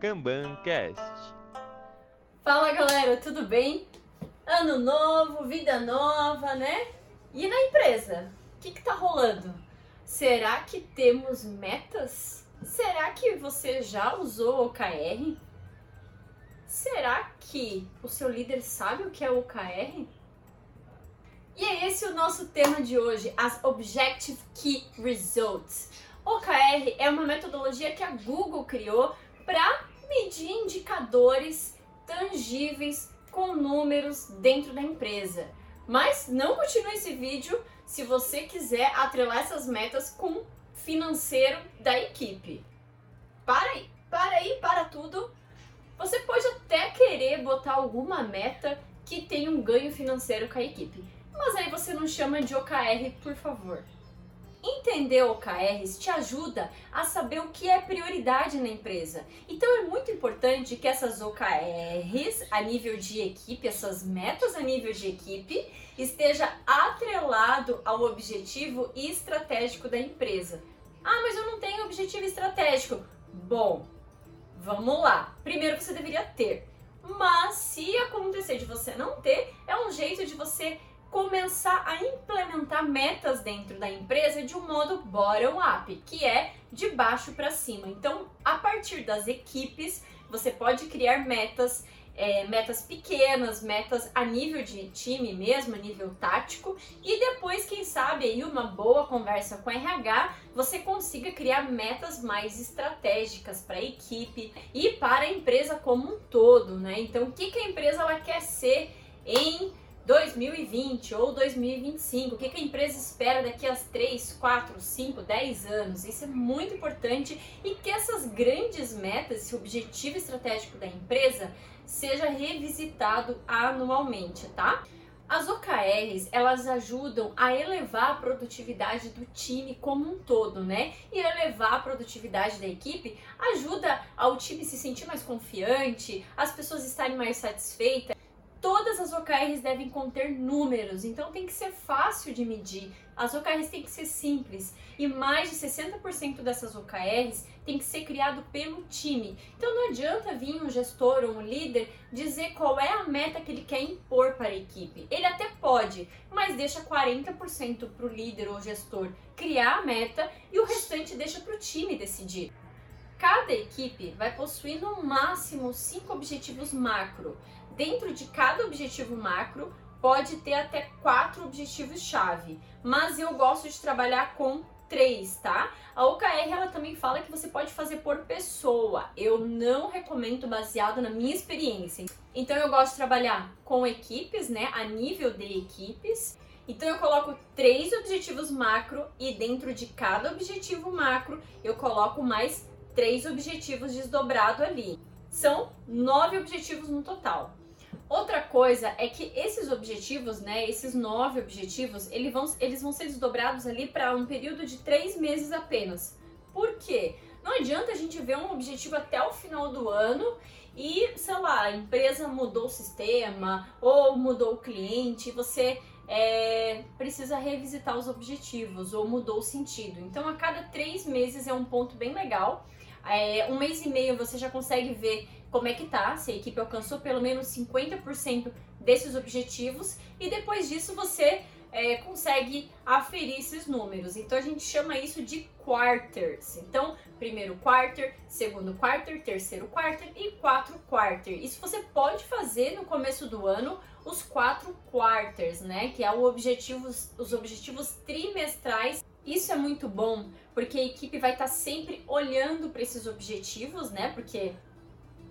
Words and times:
KanbanCast. 0.00 1.34
Fala 2.42 2.72
galera, 2.72 3.18
tudo 3.18 3.44
bem? 3.44 3.86
Ano 4.46 4.78
novo, 4.78 5.44
vida 5.44 5.78
nova, 5.78 6.54
né? 6.54 6.88
E 7.34 7.46
na 7.46 7.60
empresa? 7.66 8.32
O 8.56 8.62
que, 8.62 8.70
que 8.70 8.82
tá 8.82 8.94
rolando? 8.94 9.54
Será 10.02 10.62
que 10.62 10.80
temos 10.80 11.44
metas? 11.44 12.46
Será 12.62 13.10
que 13.10 13.36
você 13.36 13.82
já 13.82 14.14
usou 14.14 14.66
OKR? 14.66 15.36
Será 16.66 17.32
que 17.38 17.86
o 18.02 18.08
seu 18.08 18.30
líder 18.30 18.62
sabe 18.62 19.02
o 19.02 19.10
que 19.10 19.22
é 19.22 19.30
OKR? 19.30 20.06
E 21.56 21.62
é 21.62 21.86
esse 21.86 22.06
o 22.06 22.14
nosso 22.14 22.48
tema 22.48 22.80
de 22.80 22.98
hoje, 22.98 23.34
as 23.36 23.62
Objective 23.62 24.40
Key 24.54 24.82
Results. 24.96 25.90
OKR 26.24 26.94
é 26.96 27.10
uma 27.10 27.26
metodologia 27.26 27.94
que 27.94 28.02
a 28.02 28.12
Google 28.12 28.64
criou 28.64 29.14
para 29.44 29.89
medir 30.10 30.50
indicadores 30.50 31.78
tangíveis 32.04 33.08
com 33.30 33.54
números 33.54 34.26
dentro 34.40 34.74
da 34.74 34.82
empresa. 34.82 35.48
Mas 35.86 36.28
não 36.28 36.56
continue 36.56 36.94
esse 36.94 37.14
vídeo 37.14 37.62
se 37.86 38.02
você 38.02 38.42
quiser 38.42 38.92
atrelar 38.96 39.38
essas 39.38 39.66
metas 39.66 40.10
com 40.10 40.44
financeiro 40.74 41.58
da 41.78 41.98
equipe. 41.98 42.64
Para 43.46 43.70
aí, 43.70 43.88
para 44.10 44.36
aí, 44.36 44.58
para 44.60 44.84
tudo. 44.84 45.30
Você 45.96 46.18
pode 46.20 46.46
até 46.46 46.90
querer 46.90 47.42
botar 47.42 47.74
alguma 47.74 48.22
meta 48.22 48.80
que 49.04 49.22
tenha 49.22 49.50
um 49.50 49.62
ganho 49.62 49.92
financeiro 49.92 50.48
com 50.48 50.58
a 50.58 50.62
equipe, 50.62 51.04
mas 51.32 51.56
aí 51.56 51.70
você 51.70 51.92
não 51.92 52.06
chama 52.06 52.40
de 52.40 52.54
OKR, 52.54 53.12
por 53.22 53.34
favor. 53.34 53.82
Entender 54.62 55.22
OKRs 55.22 55.98
te 55.98 56.10
ajuda 56.10 56.70
a 56.92 57.04
saber 57.04 57.40
o 57.40 57.48
que 57.48 57.68
é 57.68 57.80
prioridade 57.80 58.58
na 58.58 58.68
empresa. 58.68 59.24
Então 59.48 59.78
é 59.78 59.82
muito 59.84 60.10
importante 60.10 60.76
que 60.76 60.86
essas 60.86 61.22
OKRs 61.22 62.46
a 62.50 62.60
nível 62.60 62.96
de 62.98 63.22
equipe, 63.22 63.66
essas 63.66 64.02
metas 64.02 64.54
a 64.54 64.60
nível 64.60 64.92
de 64.92 65.08
equipe, 65.08 65.66
esteja 65.96 66.52
atrelado 66.66 67.80
ao 67.84 68.02
objetivo 68.02 68.90
estratégico 68.94 69.88
da 69.88 69.98
empresa. 69.98 70.62
Ah, 71.02 71.20
mas 71.22 71.36
eu 71.36 71.46
não 71.46 71.58
tenho 71.58 71.84
objetivo 71.86 72.24
estratégico. 72.24 73.02
Bom, 73.32 73.86
vamos 74.58 75.00
lá. 75.00 75.34
Primeiro 75.42 75.80
você 75.80 75.94
deveria 75.94 76.22
ter. 76.22 76.68
Mas 77.02 77.56
se 77.56 77.96
acontecer 77.96 78.58
de 78.58 78.66
você 78.66 78.94
não 78.94 79.20
ter, 79.22 79.54
é 79.66 79.76
um 79.76 79.90
jeito 79.90 80.26
de 80.26 80.34
você 80.34 80.78
começar 81.10 81.82
a 81.86 81.96
implementar 81.96 82.88
metas 82.88 83.40
dentro 83.40 83.78
da 83.78 83.90
empresa 83.90 84.42
de 84.42 84.56
um 84.56 84.66
modo 84.66 84.98
bottom-up, 85.02 85.94
que 86.06 86.24
é 86.24 86.54
de 86.72 86.90
baixo 86.90 87.32
para 87.32 87.50
cima. 87.50 87.88
Então, 87.88 88.28
a 88.44 88.56
partir 88.58 89.02
das 89.02 89.26
equipes, 89.26 90.04
você 90.30 90.52
pode 90.52 90.86
criar 90.86 91.26
metas, 91.26 91.84
é, 92.16 92.46
metas 92.46 92.82
pequenas, 92.82 93.60
metas 93.60 94.08
a 94.14 94.24
nível 94.24 94.62
de 94.62 94.88
time 94.90 95.32
mesmo, 95.32 95.74
a 95.74 95.78
nível 95.78 96.14
tático, 96.20 96.76
e 97.02 97.18
depois, 97.18 97.64
quem 97.64 97.84
sabe, 97.84 98.26
aí 98.26 98.44
uma 98.44 98.68
boa 98.68 99.08
conversa 99.08 99.58
com 99.58 99.70
RH, 99.70 100.36
você 100.54 100.78
consiga 100.78 101.32
criar 101.32 101.70
metas 101.70 102.22
mais 102.22 102.60
estratégicas 102.60 103.62
para 103.62 103.78
a 103.78 103.84
equipe 103.84 104.52
e 104.72 104.90
para 104.90 105.24
a 105.24 105.32
empresa 105.32 105.74
como 105.74 106.14
um 106.14 106.20
todo, 106.30 106.78
né? 106.78 107.00
Então, 107.00 107.24
o 107.24 107.32
que, 107.32 107.50
que 107.50 107.58
a 107.58 107.68
empresa 107.68 108.02
ela 108.02 108.20
quer 108.20 108.40
ser 108.40 108.94
em 109.26 109.72
2020 110.10 111.14
ou 111.14 111.32
2025, 111.32 112.34
o 112.34 112.36
que, 112.36 112.46
a 112.46 112.60
empresa 112.60 112.98
espera 112.98 113.44
daqui 113.44 113.64
a 113.64 113.76
3, 113.76 114.38
4, 114.40 114.80
5, 114.80 115.22
10 115.22 115.66
anos. 115.66 116.04
Isso 116.04 116.24
é 116.24 116.26
muito 116.26 116.74
importante 116.74 117.40
e 117.62 117.76
que 117.76 117.88
essas 117.88 118.26
grandes 118.26 118.92
metas, 118.92 119.42
esse 119.42 119.54
objetivo 119.54 120.18
estratégico 120.18 120.78
da 120.78 120.86
empresa, 120.88 121.52
seja 121.86 122.28
revisitado 122.28 123.38
anualmente, 123.46 124.48
tá? 124.48 124.82
As 125.28 125.48
OKRs, 125.48 126.28
elas 126.32 126.66
ajudam 126.66 127.32
a 127.36 127.54
elevar 127.54 128.10
a 128.10 128.14
produtividade 128.14 129.10
do 129.10 129.24
time 129.26 129.78
como 129.80 130.10
um 130.10 130.18
todo, 130.18 130.64
né? 130.64 130.92
E 131.12 131.20
elevar 131.20 131.74
a 131.74 131.78
produtividade 131.78 132.58
da 132.58 132.66
equipe 132.66 133.16
ajuda 133.52 134.02
ao 134.16 134.36
time 134.36 134.64
se 134.64 134.76
sentir 134.76 135.06
mais 135.06 135.22
confiante, 135.22 136.26
as 136.36 136.50
pessoas 136.50 136.84
estarem 136.84 137.16
mais 137.16 137.36
satisfeitas 137.36 138.19
todas 138.60 139.00
as 139.00 139.12
OKRs 139.12 139.60
devem 139.60 139.88
conter 139.88 140.30
números, 140.30 141.04
então 141.04 141.32
tem 141.32 141.46
que 141.46 141.52
ser 141.52 141.72
fácil 141.72 142.34
de 142.34 142.44
medir. 142.44 142.92
As 143.16 143.34
OKRs 143.34 143.68
têm 143.68 143.82
que 143.82 143.90
ser 143.90 144.06
simples 144.06 144.74
e 144.98 145.06
mais 145.06 145.50
de 145.50 145.56
60% 145.56 146.42
dessas 146.42 146.74
OKRs 146.74 147.46
tem 147.64 147.78
que 147.78 147.84
ser 147.84 148.04
criado 148.04 148.42
pelo 148.50 148.82
time. 148.84 149.36
Então 149.56 149.74
não 149.74 149.88
adianta 149.90 150.34
vir 150.34 150.62
um 150.62 150.70
gestor 150.70 151.24
ou 151.24 151.36
um 151.36 151.42
líder 151.42 151.88
dizer 152.12 152.54
qual 152.54 152.78
é 152.78 152.88
a 152.88 153.04
meta 153.04 153.40
que 153.40 153.52
ele 153.52 153.64
quer 153.64 153.82
impor 153.82 154.34
para 154.34 154.48
a 154.48 154.56
equipe. 154.56 155.06
Ele 155.10 155.26
até 155.26 155.48
pode, 155.60 156.08
mas 156.30 156.56
deixa 156.56 156.80
40% 156.82 157.88
para 157.90 158.06
o 158.06 158.08
líder 158.08 158.48
ou 158.48 158.60
gestor 158.60 159.10
criar 159.36 159.78
a 159.78 159.82
meta 159.82 160.30
e 160.52 160.58
o 160.58 160.64
restante 160.64 161.16
deixa 161.16 161.40
para 161.40 161.54
o 161.54 161.58
time 161.58 161.96
decidir. 161.96 162.52
Cada 163.20 163.52
equipe 163.52 164.14
vai 164.16 164.34
possuir 164.34 164.80
no 164.80 165.04
máximo 165.04 165.74
cinco 165.74 166.14
objetivos 166.14 166.72
macro. 166.72 167.36
Dentro 167.76 168.14
de 168.14 168.24
cada 168.28 168.64
objetivo 168.64 169.14
macro, 169.14 169.74
pode 170.00 170.36
ter 170.36 170.54
até 170.54 170.88
quatro 171.02 171.44
objetivos-chave, 171.44 172.58
mas 172.82 173.18
eu 173.18 173.34
gosto 173.34 173.68
de 173.68 173.78
trabalhar 173.78 174.34
com 174.36 174.62
três, 174.88 175.36
tá? 175.36 175.70
A 175.94 176.06
OKR 176.06 176.50
ela 176.50 176.68
também 176.68 176.96
fala 176.96 177.20
que 177.20 177.30
você 177.30 177.48
pode 177.48 177.70
fazer 177.74 177.98
por 177.98 178.20
pessoa. 178.20 179.10
Eu 179.14 179.46
não 179.46 179.90
recomendo 179.90 180.48
baseado 180.48 181.02
na 181.02 181.10
minha 181.10 181.34
experiência. 181.34 182.06
Então 182.34 182.56
eu 182.56 182.70
gosto 182.70 182.92
de 182.92 182.96
trabalhar 182.96 183.54
com 183.66 183.86
equipes, 183.86 184.48
né? 184.48 184.70
A 184.72 184.84
nível 184.84 185.34
de 185.34 185.58
equipes. 185.58 186.38
Então 186.66 186.88
eu 186.88 186.98
coloco 186.98 187.38
três 187.54 187.92
objetivos 187.92 188.50
macro 188.50 189.04
e 189.18 189.34
dentro 189.34 189.74
de 189.74 189.88
cada 189.88 190.32
objetivo 190.32 190.90
macro 190.90 191.42
eu 191.62 191.74
coloco 191.74 192.22
mais 192.22 192.66
três 192.94 193.26
objetivos 193.26 193.92
desdobrado 193.92 194.62
ali. 194.62 194.98
São 195.28 195.72
nove 195.86 196.38
objetivos 196.38 196.88
no 196.88 197.02
total. 197.02 197.56
Outra 198.08 198.42
coisa 198.42 198.92
é 198.98 199.08
que 199.08 199.32
esses 199.36 199.70
objetivos, 199.70 200.40
né, 200.40 200.68
esses 200.68 200.94
nove 200.94 201.38
objetivos, 201.38 202.10
eles 202.10 202.32
vão, 202.32 202.44
eles 202.58 202.82
vão 202.82 202.90
ser 202.90 203.04
desdobrados 203.04 203.66
ali 203.68 203.86
para 203.86 204.16
um 204.16 204.26
período 204.26 204.66
de 204.66 204.78
três 204.78 205.16
meses 205.16 205.52
apenas. 205.52 206.18
Por 206.52 206.76
quê? 206.78 207.14
Não 207.42 207.52
adianta 207.56 207.92
a 207.92 207.94
gente 207.94 208.20
ver 208.20 208.36
um 208.36 208.52
objetivo 208.52 208.96
até 208.96 209.22
o 209.22 209.32
final 209.32 209.70
do 209.70 209.88
ano 209.88 210.36
e, 210.76 211.16
sei 211.16 211.38
lá, 211.38 211.62
a 211.62 211.76
empresa 211.76 212.26
mudou 212.26 212.66
o 212.66 212.68
sistema 212.68 213.68
ou 213.80 214.16
mudou 214.16 214.54
o 214.54 214.58
cliente, 214.58 215.30
você 215.30 215.80
é, 216.08 216.82
precisa 216.98 217.38
revisitar 217.38 217.96
os 217.96 218.08
objetivos 218.08 218.92
ou 218.92 219.06
mudou 219.06 219.38
o 219.38 219.42
sentido. 219.42 220.00
Então, 220.00 220.28
a 220.28 220.34
cada 220.34 220.64
três 220.64 221.06
meses 221.06 221.46
é 221.46 221.54
um 221.54 221.64
ponto 221.64 221.94
bem 221.94 222.12
legal 222.12 222.66
é, 223.04 223.46
um 223.50 223.58
mês 223.58 223.84
e 223.84 223.88
meio 223.88 224.16
você 224.16 224.38
já 224.38 224.50
consegue 224.50 224.94
ver 224.94 225.28
como 225.50 225.66
é 225.66 225.74
que 225.74 225.86
tá, 225.86 226.16
se 226.16 226.30
a 226.30 226.36
equipe 226.36 226.58
alcançou 226.60 227.00
pelo 227.00 227.20
menos 227.20 227.48
50% 227.48 228.52
desses 228.78 229.14
objetivos 229.14 229.96
e 230.18 230.30
depois 230.30 230.68
disso 230.68 230.94
você 230.94 231.42
é, 231.72 231.96
consegue 231.96 232.70
aferir 232.84 233.38
esses 233.38 233.66
números. 233.66 234.16
Então 234.16 234.38
a 234.38 234.40
gente 234.40 234.62
chama 234.62 234.98
isso 234.98 235.22
de 235.22 235.48
quarters. 235.64 236.56
Então, 236.56 236.96
primeiro 237.18 237.56
quarter, 237.56 238.14
segundo 238.28 238.74
quarter, 238.74 239.22
terceiro 239.22 239.66
quarter 239.68 240.10
e 240.16 240.32
quatro 240.32 240.78
quarter. 240.88 241.32
Isso 241.32 241.60
você 241.60 241.80
pode 241.94 242.24
fazer 242.24 242.76
no 242.76 242.84
começo 242.84 243.28
do 243.28 243.46
ano 243.46 243.78
os 244.04 244.22
quatro 244.22 244.74
quarters, 244.90 245.60
né? 245.60 245.92
Que 245.94 246.02
é 246.02 246.10
o 246.10 246.22
os 246.22 247.32
objetivos 247.32 247.92
trimestrais 248.06 249.04
isso 249.26 249.52
é 249.52 249.56
muito 249.56 249.88
bom 249.88 250.28
porque 250.54 250.78
a 250.78 250.84
equipe 250.84 251.18
vai 251.18 251.32
estar 251.32 251.44
tá 251.44 251.50
sempre 251.50 252.02
olhando 252.06 252.70
para 252.70 252.82
esses 252.82 253.06
objetivos, 253.06 253.90
né? 253.90 254.12
Porque 254.14 254.52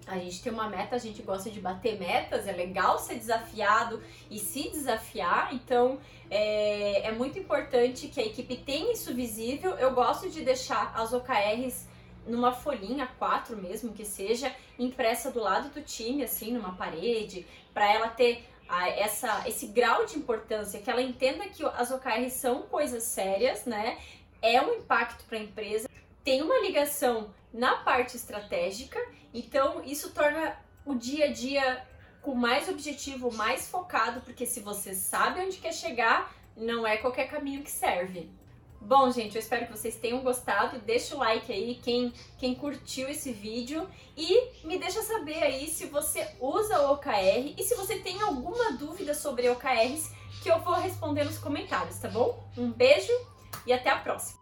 a 0.08 0.18
gente 0.18 0.42
tem 0.42 0.52
uma 0.52 0.68
meta, 0.68 0.96
a 0.96 1.00
gente 1.00 1.22
gosta 1.22 1.52
de 1.52 1.60
bater 1.60 2.00
metas, 2.00 2.48
é 2.48 2.52
legal 2.52 2.98
ser 2.98 3.16
desafiado 3.16 4.02
e 4.30 4.40
se 4.40 4.70
desafiar, 4.70 5.54
então 5.54 6.00
é, 6.32 7.08
é 7.08 7.12
muito 7.12 7.38
importante 7.38 8.08
que 8.08 8.20
a 8.20 8.26
equipe 8.26 8.56
tenha 8.58 8.92
isso 8.92 9.14
visível. 9.14 9.72
Eu 9.76 9.94
gosto 9.94 10.30
de 10.30 10.42
deixar 10.42 10.94
as 10.96 11.14
OKRs 11.14 11.88
numa 12.26 12.52
folhinha 12.52 13.08
quatro 13.18 13.56
mesmo 13.58 13.94
que 13.94 14.06
seja 14.06 14.54
impressa 14.78 15.32
do 15.32 15.40
lado 15.40 15.70
do 15.70 15.82
time 15.82 16.24
assim 16.24 16.54
numa 16.54 16.74
parede 16.74 17.46
para 17.74 17.92
ela 17.92 18.08
ter 18.08 18.46
a, 18.70 18.88
essa, 18.90 19.48
esse 19.48 19.68
grau 19.68 20.06
de 20.06 20.18
importância, 20.18 20.80
que 20.80 20.90
ela 20.90 21.02
entenda 21.02 21.48
que 21.50 21.66
as 21.66 21.90
OKRs 21.92 22.34
são 22.34 22.62
coisas 22.62 23.04
sérias, 23.04 23.66
né? 23.66 23.98
É 24.42 24.62
um 24.62 24.76
impacto 24.76 25.26
para 25.26 25.38
a 25.38 25.42
empresa, 25.42 25.90
tem 26.24 26.42
uma 26.44 26.60
ligação 26.60 27.34
na 27.52 27.78
parte 27.78 28.16
estratégica, 28.16 29.00
então 29.34 29.84
isso 29.84 30.12
torna 30.12 30.56
o 30.86 30.94
dia 30.96 31.26
a 31.26 31.34
dia 31.34 31.86
com 32.22 32.36
mais 32.36 32.70
objetivo, 32.70 33.34
mais 33.34 33.68
focado, 33.68 34.22
porque 34.22 34.46
se 34.46 34.60
você 34.60 34.94
sabe 34.94 35.42
onde 35.42 35.58
quer 35.58 35.74
chegar, 35.74 36.34
não 36.56 36.86
é 36.86 36.98
qualquer 36.98 37.28
caminho 37.28 37.64
que 37.64 37.72
serve. 37.72 38.30
Bom, 38.82 39.12
gente, 39.12 39.36
eu 39.36 39.40
espero 39.40 39.66
que 39.68 39.78
vocês 39.78 39.96
tenham 39.96 40.22
gostado. 40.22 40.80
Deixa 40.80 41.16
o 41.16 41.20
like 41.20 41.52
aí, 41.52 41.80
quem, 41.84 42.14
quem 42.38 42.56
curtiu 42.56 43.10
esse 43.10 43.32
vídeo. 43.32 43.88
E 44.16 44.66
me 44.66 44.78
deixa 44.78 45.02
saber 45.02 45.44
aí 45.44 45.68
se 45.68 45.86
você 45.88 46.28
usa 46.40 46.82
o 46.82 46.94
OKR 46.94 47.54
e 47.58 47.64
se 47.64 47.76
você 47.76 48.00
tem 48.00 48.22
alguma 48.22 48.72
dúvida 48.74 49.14
sobre 49.14 49.50
OKRs 49.50 50.12
que 50.42 50.50
eu 50.50 50.60
vou 50.62 50.76
responder 50.76 51.26
nos 51.26 51.38
comentários, 51.38 52.00
tá 52.00 52.08
bom? 52.08 52.42
Um 52.58 52.72
beijo 52.72 53.14
e 53.66 53.74
até 53.74 53.90
a 53.90 53.98
próxima! 53.98 54.39